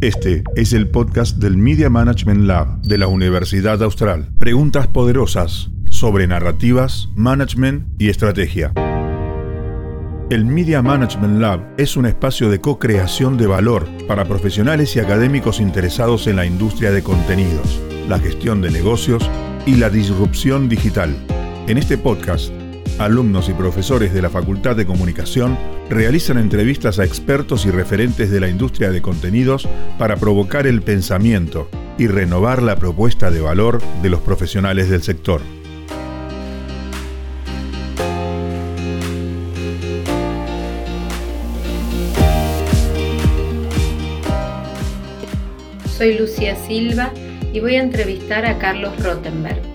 [0.00, 4.28] Este es el podcast del Media Management Lab de la Universidad Austral.
[4.38, 8.72] Preguntas poderosas sobre narrativas, management y estrategia.
[10.30, 15.60] El Media Management Lab es un espacio de co-creación de valor para profesionales y académicos
[15.60, 19.30] interesados en la industria de contenidos, la gestión de negocios
[19.66, 21.14] y la disrupción digital.
[21.66, 22.52] En este podcast,
[22.98, 25.58] alumnos y profesores de la Facultad de Comunicación
[25.90, 29.68] realizan entrevistas a expertos y referentes de la industria de contenidos
[29.98, 31.68] para provocar el pensamiento
[31.98, 35.40] y renovar la propuesta de valor de los profesionales del sector.
[45.96, 47.12] Soy Lucía Silva
[47.52, 49.73] y voy a entrevistar a Carlos Rottenberg.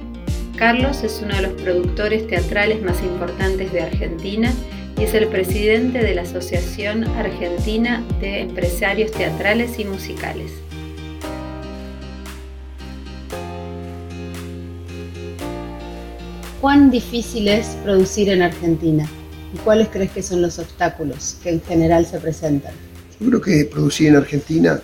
[0.59, 4.53] Carlos es uno de los productores teatrales más importantes de Argentina
[4.97, 10.51] y es el presidente de la Asociación Argentina de Empresarios Teatrales y Musicales.
[16.59, 19.07] ¿Cuán difícil es producir en Argentina?
[19.53, 22.73] ¿Y cuáles crees que son los obstáculos que en general se presentan?
[23.21, 24.81] Yo creo que producir en Argentina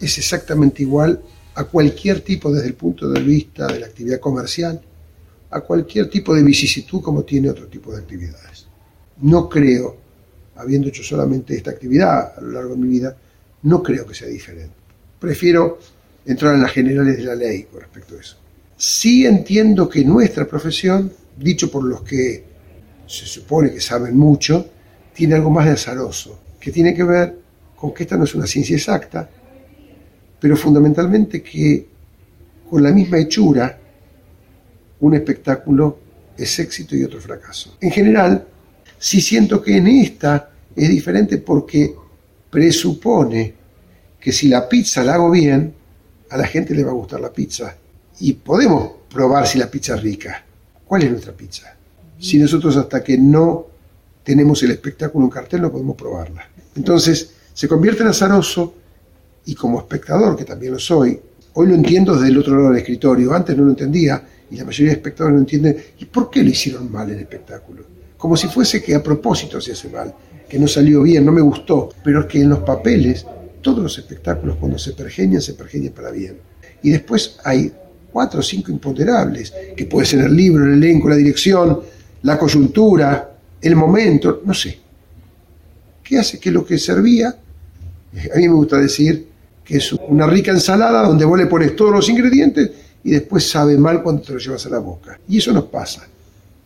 [0.00, 1.22] es exactamente igual
[1.54, 4.80] a cualquier tipo desde el punto de vista de la actividad comercial,
[5.50, 8.66] a cualquier tipo de vicisitud como tiene otro tipo de actividades.
[9.20, 9.96] No creo,
[10.56, 13.16] habiendo hecho solamente esta actividad a lo largo de mi vida,
[13.62, 14.74] no creo que sea diferente.
[15.20, 15.78] Prefiero
[16.24, 18.36] entrar en las generales de la ley con respecto a eso.
[18.76, 22.44] Sí entiendo que nuestra profesión, dicho por los que
[23.06, 24.66] se supone que saben mucho,
[25.14, 27.38] tiene algo más de azaroso, que tiene que ver
[27.76, 29.28] con que esta no es una ciencia exacta,
[30.42, 31.86] pero fundamentalmente que
[32.68, 33.78] con la misma hechura
[34.98, 36.00] un espectáculo
[36.36, 37.76] es éxito y otro fracaso.
[37.80, 38.44] En general,
[38.98, 41.94] sí siento que en esta es diferente porque
[42.50, 43.54] presupone
[44.18, 45.72] que si la pizza la hago bien,
[46.30, 47.76] a la gente le va a gustar la pizza.
[48.18, 50.44] Y podemos probar si la pizza es rica.
[50.84, 51.72] ¿Cuál es nuestra pizza?
[52.18, 53.66] Si nosotros hasta que no
[54.24, 56.48] tenemos el espectáculo en cartel no podemos probarla.
[56.74, 58.81] Entonces se convierte en azaroso
[59.46, 61.18] y como espectador, que también lo soy,
[61.54, 64.64] hoy lo entiendo desde el otro lado del escritorio, antes no lo entendía y la
[64.64, 67.84] mayoría de espectadores no entienden, ¿y por qué lo hicieron mal el espectáculo?
[68.16, 70.14] Como si fuese que a propósito se hace mal,
[70.48, 73.26] que no salió bien, no me gustó, pero es que en los papeles,
[73.62, 76.36] todos los espectáculos cuando se pergenian, se pergenian para bien.
[76.82, 77.72] Y después hay
[78.12, 81.80] cuatro o cinco imponderables, que puede ser el libro, el elenco, la dirección,
[82.22, 84.78] la coyuntura, el momento, no sé.
[86.02, 89.31] ¿Qué hace que lo que servía, a mí me gusta decir,
[89.64, 92.70] que es una rica ensalada donde vos le pones todos los ingredientes
[93.04, 95.18] y después sabe mal cuando te lo llevas a la boca.
[95.28, 96.06] Y eso nos pasa.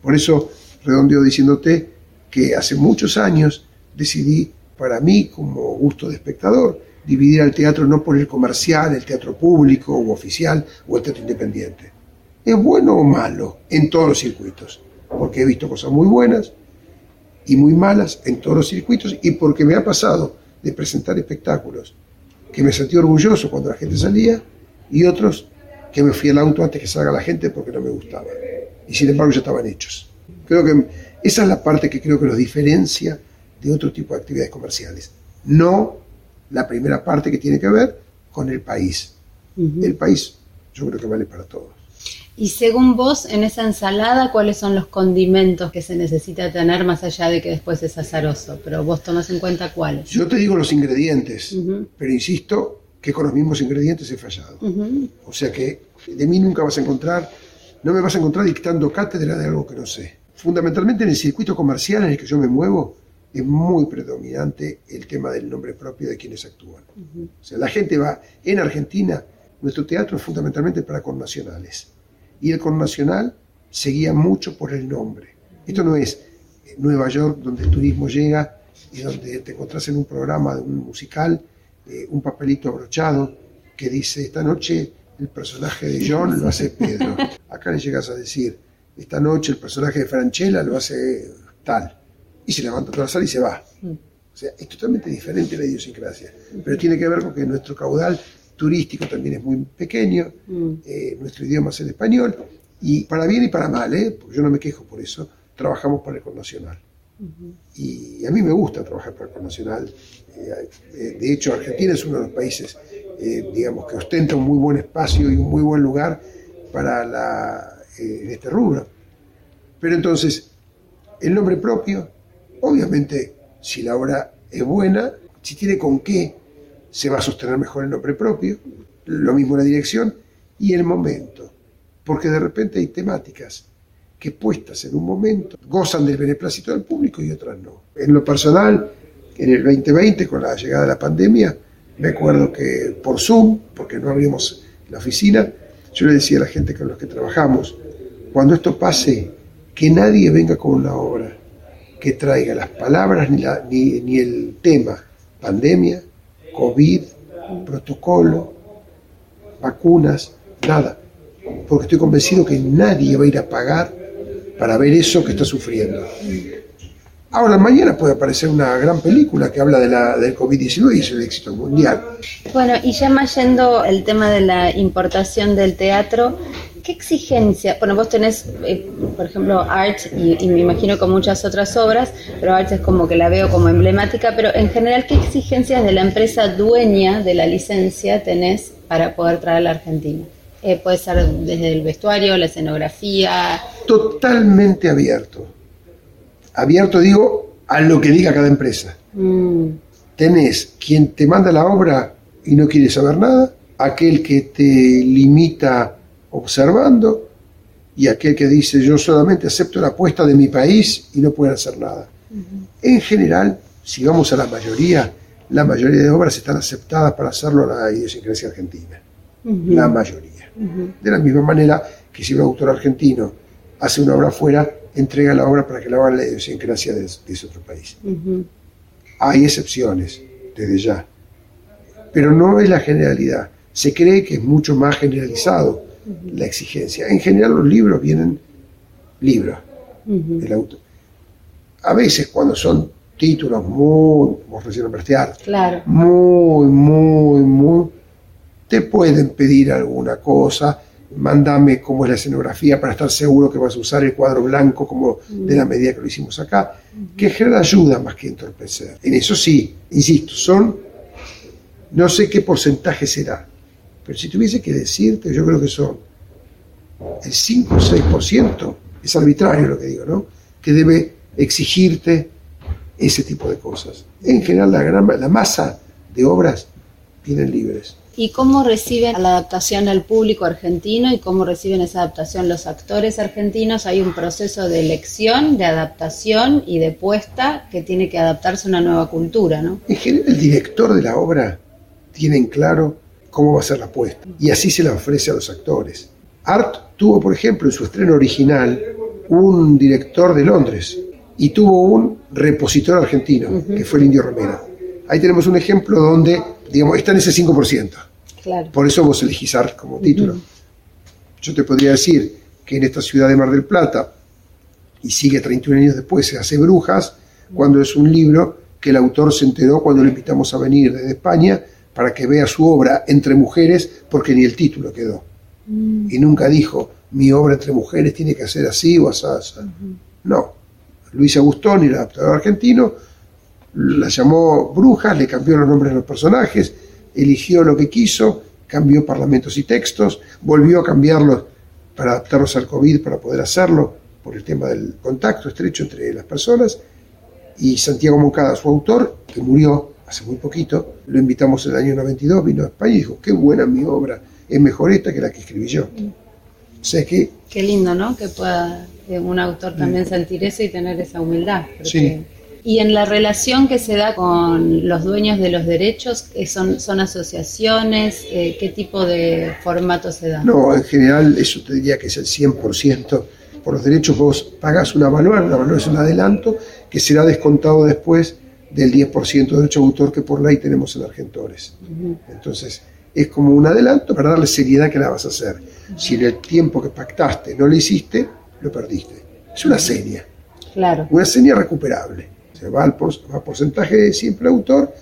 [0.02, 0.50] Por eso
[0.84, 1.90] redondeo diciéndote
[2.30, 8.02] que hace muchos años decidí, para mí como gusto de espectador, dividir al teatro no
[8.02, 11.92] por el comercial, el teatro público o oficial o el teatro independiente.
[12.44, 14.80] ¿Es bueno o malo en todos los circuitos?
[15.08, 16.52] Porque he visto cosas muy buenas
[17.46, 21.94] y muy malas en todos los circuitos y porque me ha pasado de presentar espectáculos
[22.56, 24.42] que me sentí orgulloso cuando la gente salía
[24.90, 25.46] y otros
[25.92, 28.24] que me fui al auto antes que salga la gente porque no me gustaba.
[28.88, 30.08] Y sin embargo ya estaban hechos.
[30.48, 30.86] Creo que
[31.22, 33.20] esa es la parte que creo que los diferencia
[33.60, 35.10] de otro tipo de actividades comerciales.
[35.44, 35.98] No
[36.48, 38.00] la primera parte que tiene que ver
[38.32, 39.12] con el país.
[39.58, 40.36] El país
[40.72, 41.75] yo creo que vale para todos.
[42.38, 47.02] Y según vos, en esa ensalada, ¿cuáles son los condimentos que se necesita tener más
[47.02, 48.60] allá de que después es azaroso?
[48.62, 50.10] Pero vos tomás en cuenta cuáles.
[50.10, 51.56] Yo te digo los ingredientes,
[51.96, 54.58] pero insisto que con los mismos ingredientes he fallado.
[55.24, 57.30] O sea que de mí nunca vas a encontrar,
[57.82, 60.18] no me vas a encontrar dictando cátedra de algo que no sé.
[60.34, 62.98] Fundamentalmente en el circuito comercial en el que yo me muevo,
[63.32, 66.84] es muy predominante el tema del nombre propio de quienes actúan.
[67.40, 69.24] O sea, la gente va, en Argentina,
[69.62, 71.95] nuestro teatro es fundamentalmente para connacionales
[72.40, 73.34] y el connacional
[73.70, 75.34] seguía mucho por el nombre.
[75.66, 76.18] Esto no es
[76.78, 78.60] Nueva York, donde el turismo llega
[78.92, 81.40] y donde te encontrás en un programa de un musical,
[81.86, 83.36] eh, un papelito abrochado
[83.76, 87.16] que dice, esta noche el personaje de John lo hace Pedro.
[87.48, 88.58] Acá le llegas a decir,
[88.96, 91.30] esta noche el personaje de Franchella lo hace
[91.64, 91.98] tal.
[92.46, 93.62] Y se levanta toda la sala y se va.
[93.82, 93.90] Mm.
[93.90, 96.32] O sea, es totalmente diferente la idiosincrasia.
[96.64, 98.20] Pero tiene que ver con que nuestro caudal
[98.56, 100.72] turístico también es muy pequeño, mm.
[100.84, 102.34] eh, nuestro idioma es el español,
[102.80, 104.16] y para bien y para mal, ¿eh?
[104.18, 106.78] porque yo no me quejo por eso, trabajamos para el connacional.
[107.76, 109.90] Y a mí me gusta trabajar para el connacional.
[110.36, 112.76] Eh, eh, de hecho, Argentina es uno de los países,
[113.54, 116.20] digamos, que ostenta un muy buen espacio y un muy buen lugar
[116.72, 118.86] para la, en este rubro.
[119.80, 120.50] Pero entonces,
[121.22, 122.10] el nombre propio,
[122.60, 126.34] obviamente, si la obra es buena, si tiene con qué,
[126.96, 128.56] se va a sostener mejor el nombre propio,
[129.04, 130.14] lo mismo la dirección
[130.58, 131.52] y el momento,
[132.02, 133.66] porque de repente hay temáticas
[134.18, 137.82] que puestas en un momento gozan del beneplácito del público y otras no.
[137.94, 138.90] En lo personal,
[139.36, 141.54] en el 2020, con la llegada de la pandemia,
[141.98, 145.52] me acuerdo que por Zoom, porque no abrimos la oficina,
[145.92, 147.76] yo le decía a la gente con los que trabajamos,
[148.32, 149.32] cuando esto pase,
[149.74, 151.36] que nadie venga con una obra
[152.00, 154.98] que traiga las palabras ni, ni, ni el tema
[155.42, 156.00] pandemia,
[156.56, 157.02] COVID,
[157.64, 158.52] protocolo,
[159.60, 160.32] vacunas,
[160.66, 160.98] nada.
[161.68, 163.92] Porque estoy convencido que nadie va a ir a pagar
[164.58, 166.04] para ver eso que está sufriendo.
[167.30, 171.10] Ahora, mañana puede aparecer una gran película que habla de la, del COVID-19 y es
[171.10, 172.02] el éxito mundial.
[172.54, 176.38] Bueno, y ya más yendo el tema de la importación del teatro,
[176.86, 177.76] ¿qué exigencia?
[177.80, 182.12] Bueno, vos tenés, eh, por ejemplo, Art y, y, me imagino con muchas otras obras,
[182.38, 185.90] pero Art es como que la veo como emblemática, pero en general, ¿qué exigencias de
[185.90, 190.24] la empresa dueña de la licencia tenés para poder traer a la Argentina?
[190.62, 193.60] Eh, puede ser desde el vestuario, la escenografía.
[193.86, 195.44] Totalmente abierto.
[196.54, 198.96] Abierto, digo, a lo que diga cada empresa.
[199.12, 199.70] Mm.
[200.14, 205.95] Tenés quien te manda la obra y no quiere saber nada, aquel que te limita
[206.36, 207.28] observando
[207.96, 211.54] y aquel que dice yo solamente acepto la apuesta de mi país y no puede
[211.54, 212.08] hacer nada.
[212.82, 215.12] En general, si vamos a la mayoría,
[215.50, 219.00] la mayoría de obras están aceptadas para hacerlo a la idiosincrasia argentina.
[219.44, 220.50] La mayoría.
[221.00, 223.32] De la misma manera que si un autor argentino
[223.80, 227.32] hace una obra afuera, entrega la obra para que la haga la idiosincrasia de, de
[227.32, 227.96] ese otro país.
[229.18, 230.20] Hay excepciones,
[230.54, 231.06] desde ya,
[232.12, 233.50] pero no es la generalidad.
[233.72, 235.85] Se cree que es mucho más generalizado
[236.32, 237.08] la exigencia.
[237.08, 238.38] En general los libros vienen
[239.20, 239.58] libros
[240.04, 240.78] del autor.
[241.82, 244.86] A veces cuando son títulos muy, como recién
[245.44, 245.82] claro.
[245.86, 247.86] muy, muy, muy
[248.68, 250.80] te pueden pedir alguna cosa,
[251.16, 254.86] mándame cómo es la escenografía para estar seguro que vas a usar el cuadro blanco
[254.86, 256.74] como de la medida que lo hicimos acá,
[257.16, 258.98] que genera ayuda más que entorpecer.
[259.02, 260.76] En eso sí, insisto, son,
[261.92, 263.46] no sé qué porcentaje será,
[264.06, 265.98] pero si tuviese que decirte, yo creo que son
[267.24, 270.26] el 5 o 6%, es arbitrario lo que digo, ¿no?
[270.62, 272.30] Que debe exigirte
[272.96, 274.04] ese tipo de cosas.
[274.22, 275.80] En general, la, gran, la masa
[276.14, 276.68] de obras
[277.24, 277.96] vienen libres.
[278.18, 283.18] ¿Y cómo reciben la adaptación al público argentino y cómo reciben esa adaptación los actores
[283.18, 283.84] argentinos?
[283.84, 288.70] Hay un proceso de elección, de adaptación y de puesta que tiene que adaptarse a
[288.70, 289.80] una nueva cultura, ¿no?
[289.86, 291.58] En general, el director de la obra
[292.12, 292.96] tiene en claro
[293.36, 296.08] cómo va a ser la puesta y así se la ofrece a los actores.
[296.44, 298.82] Art tuvo, por ejemplo, en su estreno original
[299.28, 300.98] un director de Londres
[301.36, 304.58] y tuvo un repositor argentino, que fue el Indio Romero.
[305.06, 306.42] Ahí tenemos un ejemplo donde,
[306.72, 308.70] digamos, está en ese 5%.
[308.72, 310.36] Por eso vos elegís Art como título.
[311.42, 314.14] Yo te podría decir que en esta ciudad de Mar del Plata,
[315.02, 317.12] y sigue 31 años después, se hace Brujas,
[317.52, 321.10] cuando es un libro que el autor se enteró cuando le invitamos a venir desde
[321.10, 321.62] España
[321.96, 325.24] para que vea su obra entre mujeres, porque ni el título quedó.
[325.66, 326.08] Mm.
[326.10, 329.24] Y nunca dijo, mi obra entre mujeres tiene que ser así o así.
[330.24, 330.52] No.
[331.12, 332.92] Luis Agustón, el adaptador argentino,
[333.76, 336.74] la llamó Brujas, le cambió los nombres de los personajes,
[337.14, 341.44] eligió lo que quiso, cambió parlamentos y textos, volvió a cambiarlos
[341.96, 346.26] para adaptarlos al COVID, para poder hacerlo, por el tema del contacto estrecho entre las
[346.26, 346.78] personas.
[347.58, 351.94] Y Santiago Moncada, su autor, que murió hace muy poquito, lo invitamos en el año
[351.96, 355.30] 92, vino a España y dijo, qué buena mi obra, es mejor esta que la
[355.30, 355.84] que escribí yo.
[355.84, 357.30] O sea que...
[357.50, 358.16] Qué lindo, ¿no?
[358.16, 361.64] Que pueda un autor también sentir eso y tener esa humildad.
[361.82, 362.24] Sí
[362.66, 366.98] y en la relación que se da con los dueños de los derechos, ¿son, son
[366.98, 368.26] asociaciones?
[368.28, 370.42] Eh, ¿Qué tipo de formato se da?
[370.42, 373.22] No, en general eso te diría que es el 100%.
[373.62, 376.58] Por los derechos vos pagas una valor, una valor es un adelanto
[376.90, 378.34] que será descontado después
[378.70, 381.74] del 10% de derecho de autor que por ley tenemos en Argentores.
[382.28, 382.82] Entonces,
[383.14, 385.56] es como un adelanto para darle seriedad que la vas a hacer.
[385.96, 388.28] Si en el tiempo que pactaste no lo hiciste,
[388.60, 389.14] lo perdiste.
[389.54, 390.22] Es una seña.
[390.74, 391.08] Claro.
[391.10, 392.28] Una seña recuperable.
[392.52, 394.92] Se va al porcentaje de siempre autor,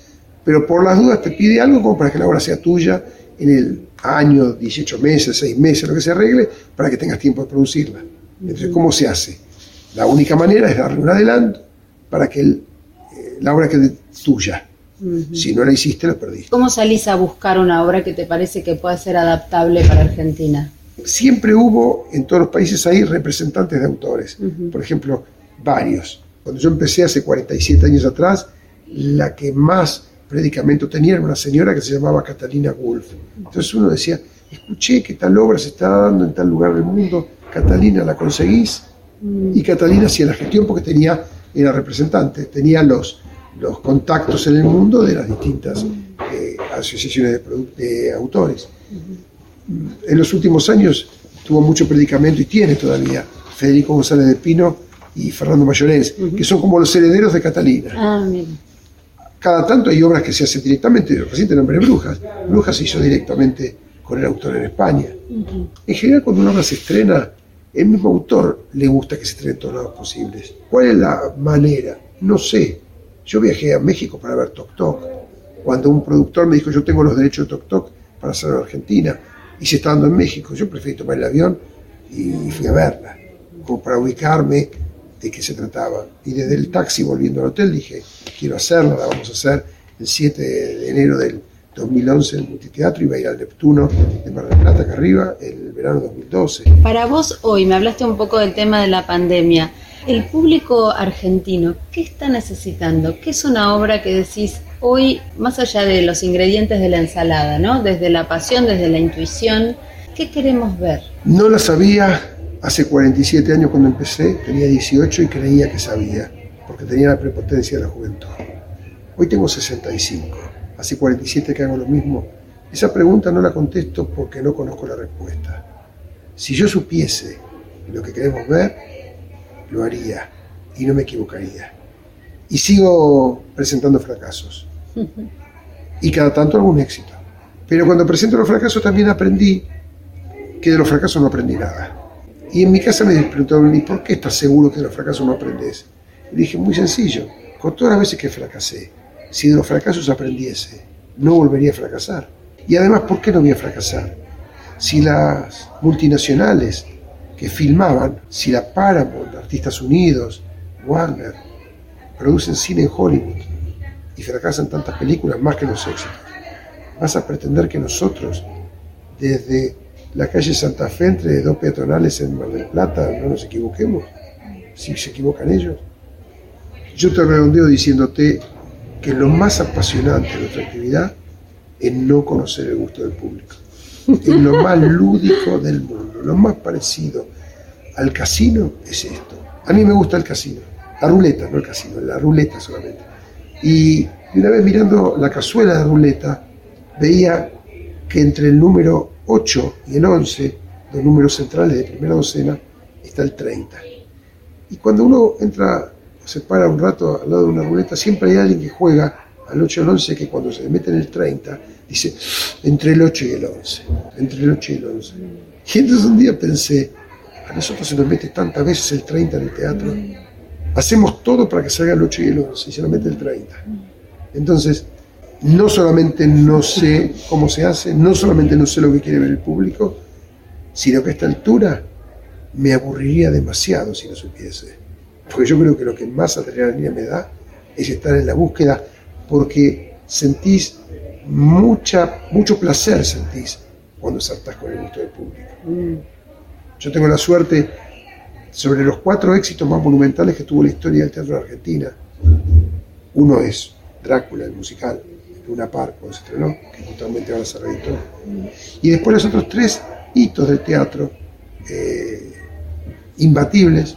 [0.45, 3.05] pero por las dudas te pide algo como para que la obra sea tuya
[3.39, 7.43] en el año, 18 meses, 6 meses, lo que se arregle, para que tengas tiempo
[7.43, 8.01] de producirla.
[8.41, 9.39] Entonces, ¿cómo se hace?
[9.95, 11.61] La única manera es darle un adelanto
[12.11, 12.61] para que eh,
[13.41, 13.93] la obra quede
[14.25, 14.69] tuya.
[15.33, 16.49] Si no la hiciste, la perdiste.
[16.51, 20.73] ¿Cómo salís a buscar una obra que te parece que pueda ser adaptable para Argentina?
[21.05, 24.39] Siempre hubo en todos los países ahí representantes de autores.
[24.71, 25.25] Por ejemplo,
[25.63, 26.23] varios.
[26.43, 28.47] Cuando yo empecé hace 47 años atrás,
[28.87, 33.07] la que más predicamento, tenían una señora que se llamaba Catalina Wolf.
[33.37, 37.29] Entonces uno decía, escuché que tal obra se está dando en tal lugar del mundo,
[37.53, 38.83] Catalina, ¿la conseguís?
[39.55, 41.25] Y Catalina hacía la gestión porque tenía,
[41.55, 43.21] era representante, tenía los,
[43.61, 45.85] los contactos en el mundo de las distintas
[46.33, 47.41] eh, asociaciones
[47.77, 48.69] de, autores.
[50.07, 51.09] En los últimos años
[51.47, 53.25] tuvo mucho predicamento y tiene todavía
[53.57, 54.77] Federico González de Pino
[55.15, 57.93] y Fernando Mayorens, que son como los herederos de Catalina.
[57.97, 58.29] Ah,
[59.39, 62.21] Cada tanto hay obras que se hacen directamente, reciente nombre Brujas.
[62.49, 65.07] Brujas se hizo directamente con el autor en España.
[65.87, 67.31] En general, cuando una obra se estrena,
[67.73, 70.55] el mismo autor le gusta que se estrene en todos lados posibles.
[70.71, 71.99] ¿Cuál es la manera?
[72.21, 72.81] No sé.
[73.25, 75.03] Yo viajé a México para ver Tok Tok.
[75.65, 77.91] Cuando un productor me dijo, yo tengo los derechos de Tok Tok
[78.21, 79.21] para hacerlo en Argentina,
[79.61, 81.59] y se está dando en México, yo preferí tomar el avión
[82.11, 83.17] y fui a verla,
[83.65, 84.69] como para ubicarme
[85.21, 86.07] de qué se trataba.
[86.25, 88.03] Y desde el taxi volviendo al hotel dije,
[88.39, 89.65] quiero hacerla, la vamos a hacer
[89.99, 91.41] el 7 de enero del
[91.75, 93.89] 2011 en el multiteatro, iba a ir al Neptuno
[94.25, 96.65] de Mar del Plata, acá arriba, el verano 2012.
[96.83, 99.73] Para vos hoy, me hablaste un poco del tema de la pandemia.
[100.07, 103.19] El público argentino, ¿qué está necesitando?
[103.21, 107.59] ¿Qué es una obra que decís hoy, más allá de los ingredientes de la ensalada,
[107.59, 107.83] ¿no?
[107.83, 109.77] Desde la pasión, desde la intuición,
[110.15, 111.01] ¿qué queremos ver?
[111.25, 112.21] No la sabía
[112.61, 116.31] hace 47 años cuando empecé, tenía 18 y creía que sabía,
[116.67, 118.29] porque tenía la prepotencia de la juventud.
[119.17, 122.27] Hoy tengo 65 hace 47 que hago lo mismo?
[122.73, 125.65] Esa pregunta no la contesto porque no conozco la respuesta.
[126.35, 127.39] Si yo supiese
[127.93, 128.94] lo que queremos ver,
[129.75, 130.31] lo haría
[130.77, 131.73] y no me equivocaría.
[132.49, 134.67] Y sigo presentando fracasos.
[136.01, 137.13] Y cada tanto algún éxito.
[137.69, 139.65] Pero cuando presento los fracasos también aprendí
[140.61, 141.93] que de los fracasos no aprendí nada.
[142.53, 145.27] Y en mi casa me preguntaron, ¿y por qué estás seguro que de los fracasos
[145.27, 145.87] no aprendes?
[146.33, 147.27] Y dije, muy sencillo,
[147.59, 148.93] con todas las veces que fracasé,
[149.31, 150.83] si de los fracasos aprendiese,
[151.17, 152.29] no volvería a fracasar.
[152.69, 154.15] Y además, ¿por qué no voy a fracasar?
[154.79, 156.87] Si las multinacionales
[157.37, 160.43] que filmaban, si la Paramount, Artistas Unidos,
[160.87, 161.35] Warner,
[162.19, 163.43] producen cine en Hollywood
[164.17, 166.13] y fracasan tantas películas más que los éxitos,
[167.01, 168.45] ¿vas a pretender que nosotros,
[169.19, 169.77] desde
[170.15, 174.05] la calle Santa Fe, entre dos peatonales en Mar del Plata, no nos equivoquemos?
[174.75, 175.77] Si se equivocan ellos.
[176.97, 178.41] Yo te redondeo diciéndote
[179.01, 181.13] que lo más apasionante de nuestra actividad
[181.81, 183.55] es no conocer el gusto del público.
[184.07, 187.27] Es lo más lúdico del mundo, lo más parecido
[187.97, 189.37] al casino es esto.
[189.65, 190.61] A mí me gusta el casino,
[191.01, 193.01] la ruleta, no el casino, la ruleta solamente.
[193.63, 196.45] Y una vez mirando la cazuela de ruleta,
[197.01, 197.51] veía
[198.09, 200.59] que entre el número 8 y el 11,
[200.93, 202.59] los números centrales de primera docena,
[203.03, 203.77] está el 30.
[204.71, 205.93] Y cuando uno entra
[206.25, 209.63] se para un rato al lado de una ruleta, siempre hay alguien que juega al
[209.63, 212.15] 8 y al 11 que cuando se mete en el 30 dice
[212.63, 213.83] entre el 8 y el 11,
[214.19, 215.13] entre el 8 y el 11.
[215.75, 216.93] Y entonces un día pensé,
[217.49, 219.95] a nosotros se nos mete tantas veces el 30 en el teatro,
[220.75, 223.17] hacemos todo para que salga el 8 y el 11 y se nos mete el
[223.17, 223.65] 30.
[224.35, 224.87] Entonces,
[225.43, 229.31] no solamente no sé cómo se hace, no solamente no sé lo que quiere ver
[229.31, 229.99] el público,
[230.73, 231.83] sino que a esta altura
[232.55, 234.77] me aburriría demasiado si no supiese.
[235.31, 237.31] Porque yo creo que lo que más adrenalina me da
[237.77, 238.83] es estar en la búsqueda,
[239.29, 240.79] porque sentís
[241.27, 243.59] mucha, mucho placer, sentís
[244.01, 245.51] cuando saltás con el gusto del público.
[245.65, 245.95] Mm.
[246.79, 247.71] Yo tengo la suerte,
[248.51, 251.93] sobre los cuatro éxitos más monumentales que tuvo la historia del teatro de Argentina,
[253.15, 255.01] uno es Drácula, el musical,
[255.49, 257.91] Luna Park, cuando se estrenó, que justamente ahora se reeditó.
[257.91, 258.47] Mm.
[258.83, 259.81] Y después los otros tres
[260.15, 261.11] hitos del teatro,
[261.69, 262.33] eh,
[263.19, 263.97] imbatibles,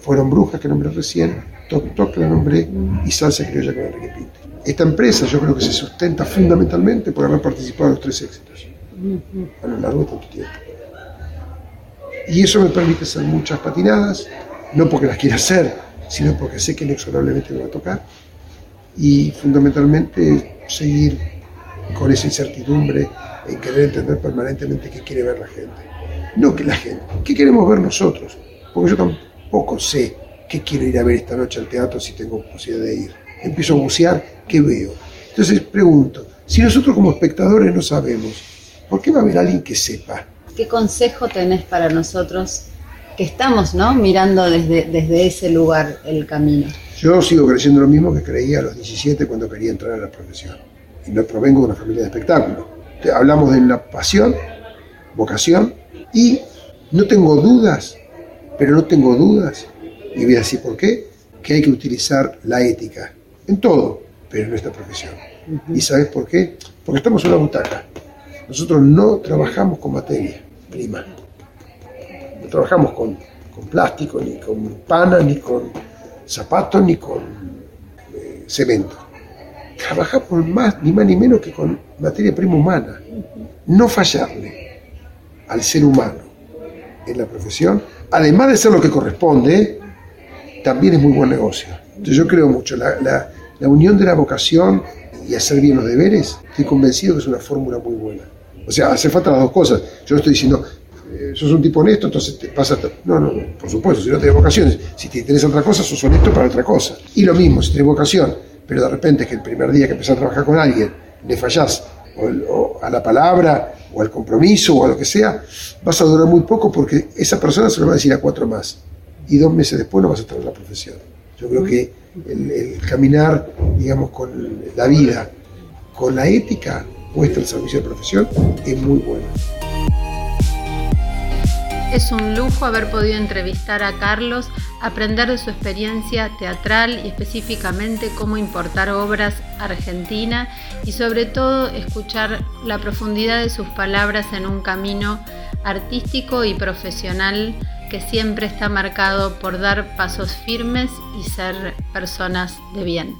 [0.00, 2.68] fueron Brujas, que nombré recién, Toc que la nombré,
[3.04, 4.40] y Salsa Criolla con Enrique Pinto.
[4.64, 8.66] Esta empresa yo creo que se sustenta fundamentalmente por haber participado en los tres éxitos
[9.62, 10.52] a lo largo de tanto tiempo.
[12.28, 14.26] Y eso me permite hacer muchas patinadas,
[14.74, 15.74] no porque las quiera hacer,
[16.08, 18.02] sino porque sé que inexorablemente me va a tocar.
[18.96, 21.18] Y fundamentalmente seguir
[21.94, 23.08] con esa incertidumbre
[23.48, 25.82] en querer entender permanentemente qué quiere ver la gente.
[26.36, 28.36] No que la gente, qué queremos ver nosotros.
[28.74, 30.16] Porque yo tampoco poco sé
[30.48, 33.14] qué quiero ir a ver esta noche al teatro si tengo posibilidad de ir.
[33.42, 34.92] Empiezo a bucear, ¿qué veo?
[35.30, 38.32] Entonces pregunto, si nosotros como espectadores no sabemos,
[38.88, 40.26] ¿por qué va a haber alguien que sepa?
[40.56, 42.64] ¿Qué consejo tenés para nosotros
[43.16, 43.94] que estamos ¿no?
[43.94, 46.66] mirando desde, desde ese lugar el camino?
[46.98, 50.10] Yo sigo creyendo lo mismo que creía a los 17 cuando quería entrar a la
[50.10, 50.56] profesión.
[51.06, 52.68] Y no provengo de una familia de espectáculo.
[53.14, 54.34] Hablamos de la pasión,
[55.14, 55.74] vocación,
[56.12, 56.40] y
[56.90, 57.96] no tengo dudas
[58.58, 59.66] pero no tengo dudas,
[60.18, 61.06] y voy a decir por qué,
[61.40, 63.12] que hay que utilizar la ética
[63.46, 65.12] en todo, pero en nuestra profesión.
[65.72, 66.56] ¿Y sabes por qué?
[66.84, 67.84] Porque estamos en una butaca.
[68.48, 71.06] Nosotros no trabajamos con materia prima.
[72.42, 73.16] No trabajamos con,
[73.70, 75.70] plástico, ni con pana, ni con
[76.26, 77.18] zapatos, ni con
[78.14, 78.96] eh, cemento.
[79.76, 83.00] Trabajamos más, ni más ni menos que con materia prima humana.
[83.66, 84.80] No fallarle
[85.46, 86.18] al ser humano
[87.06, 89.78] en la profesión, además de ser lo que corresponde,
[90.68, 91.68] también es muy buen negocio.
[91.96, 94.82] Entonces yo creo mucho, la, la unión de la vocación
[95.26, 98.22] y hacer bien los deberes, estoy convencido que es una fórmula muy buena.
[98.66, 99.80] O sea, hace falta las dos cosas.
[100.04, 100.62] Yo estoy diciendo,
[101.10, 102.76] eh, sos un tipo honesto, entonces te pasa...
[103.06, 106.30] No, no, por supuesto, si no tienes vocaciones, si te interesa otra cosa, sos honesto
[106.34, 106.98] para otra cosa.
[107.14, 109.92] Y lo mismo, si tienes vocación, pero de repente es que el primer día que
[109.92, 110.92] empezás a trabajar con alguien,
[111.26, 111.82] le fallás
[112.46, 115.42] o, a la palabra, o al compromiso, o a lo que sea,
[115.82, 118.46] vas a durar muy poco porque esa persona se lo va a decir a cuatro
[118.46, 118.78] más.
[119.28, 120.96] Y dos meses después no vas a estar en la profesión.
[121.38, 121.92] Yo creo que
[122.26, 125.30] el, caminar, digamos, con la vida,
[125.94, 128.28] con la ética puesta al servicio de profesión,
[128.64, 129.24] es muy bueno.
[131.92, 134.48] Es un lujo haber podido entrevistar a Carlos,
[134.82, 140.48] aprender de su experiencia teatral y específicamente cómo importar obras a Argentina
[140.84, 145.18] y sobre todo escuchar la profundidad de sus palabras en un camino
[145.64, 147.54] artístico y profesional
[147.88, 153.14] que siempre está marcado por dar pasos firmes y ser personas de bien.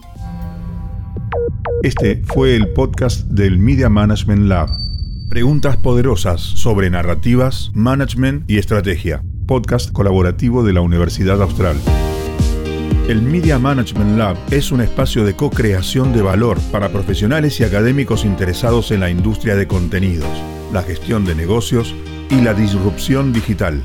[1.82, 4.68] Este fue el podcast del Media Management Lab.
[5.30, 9.22] Preguntas poderosas sobre narrativas, management y estrategia.
[9.46, 11.76] Podcast colaborativo de la Universidad Austral.
[13.08, 18.26] El Media Management Lab es un espacio de co-creación de valor para profesionales y académicos
[18.26, 20.28] interesados en la industria de contenidos,
[20.72, 21.94] la gestión de negocios
[22.28, 23.82] y la disrupción digital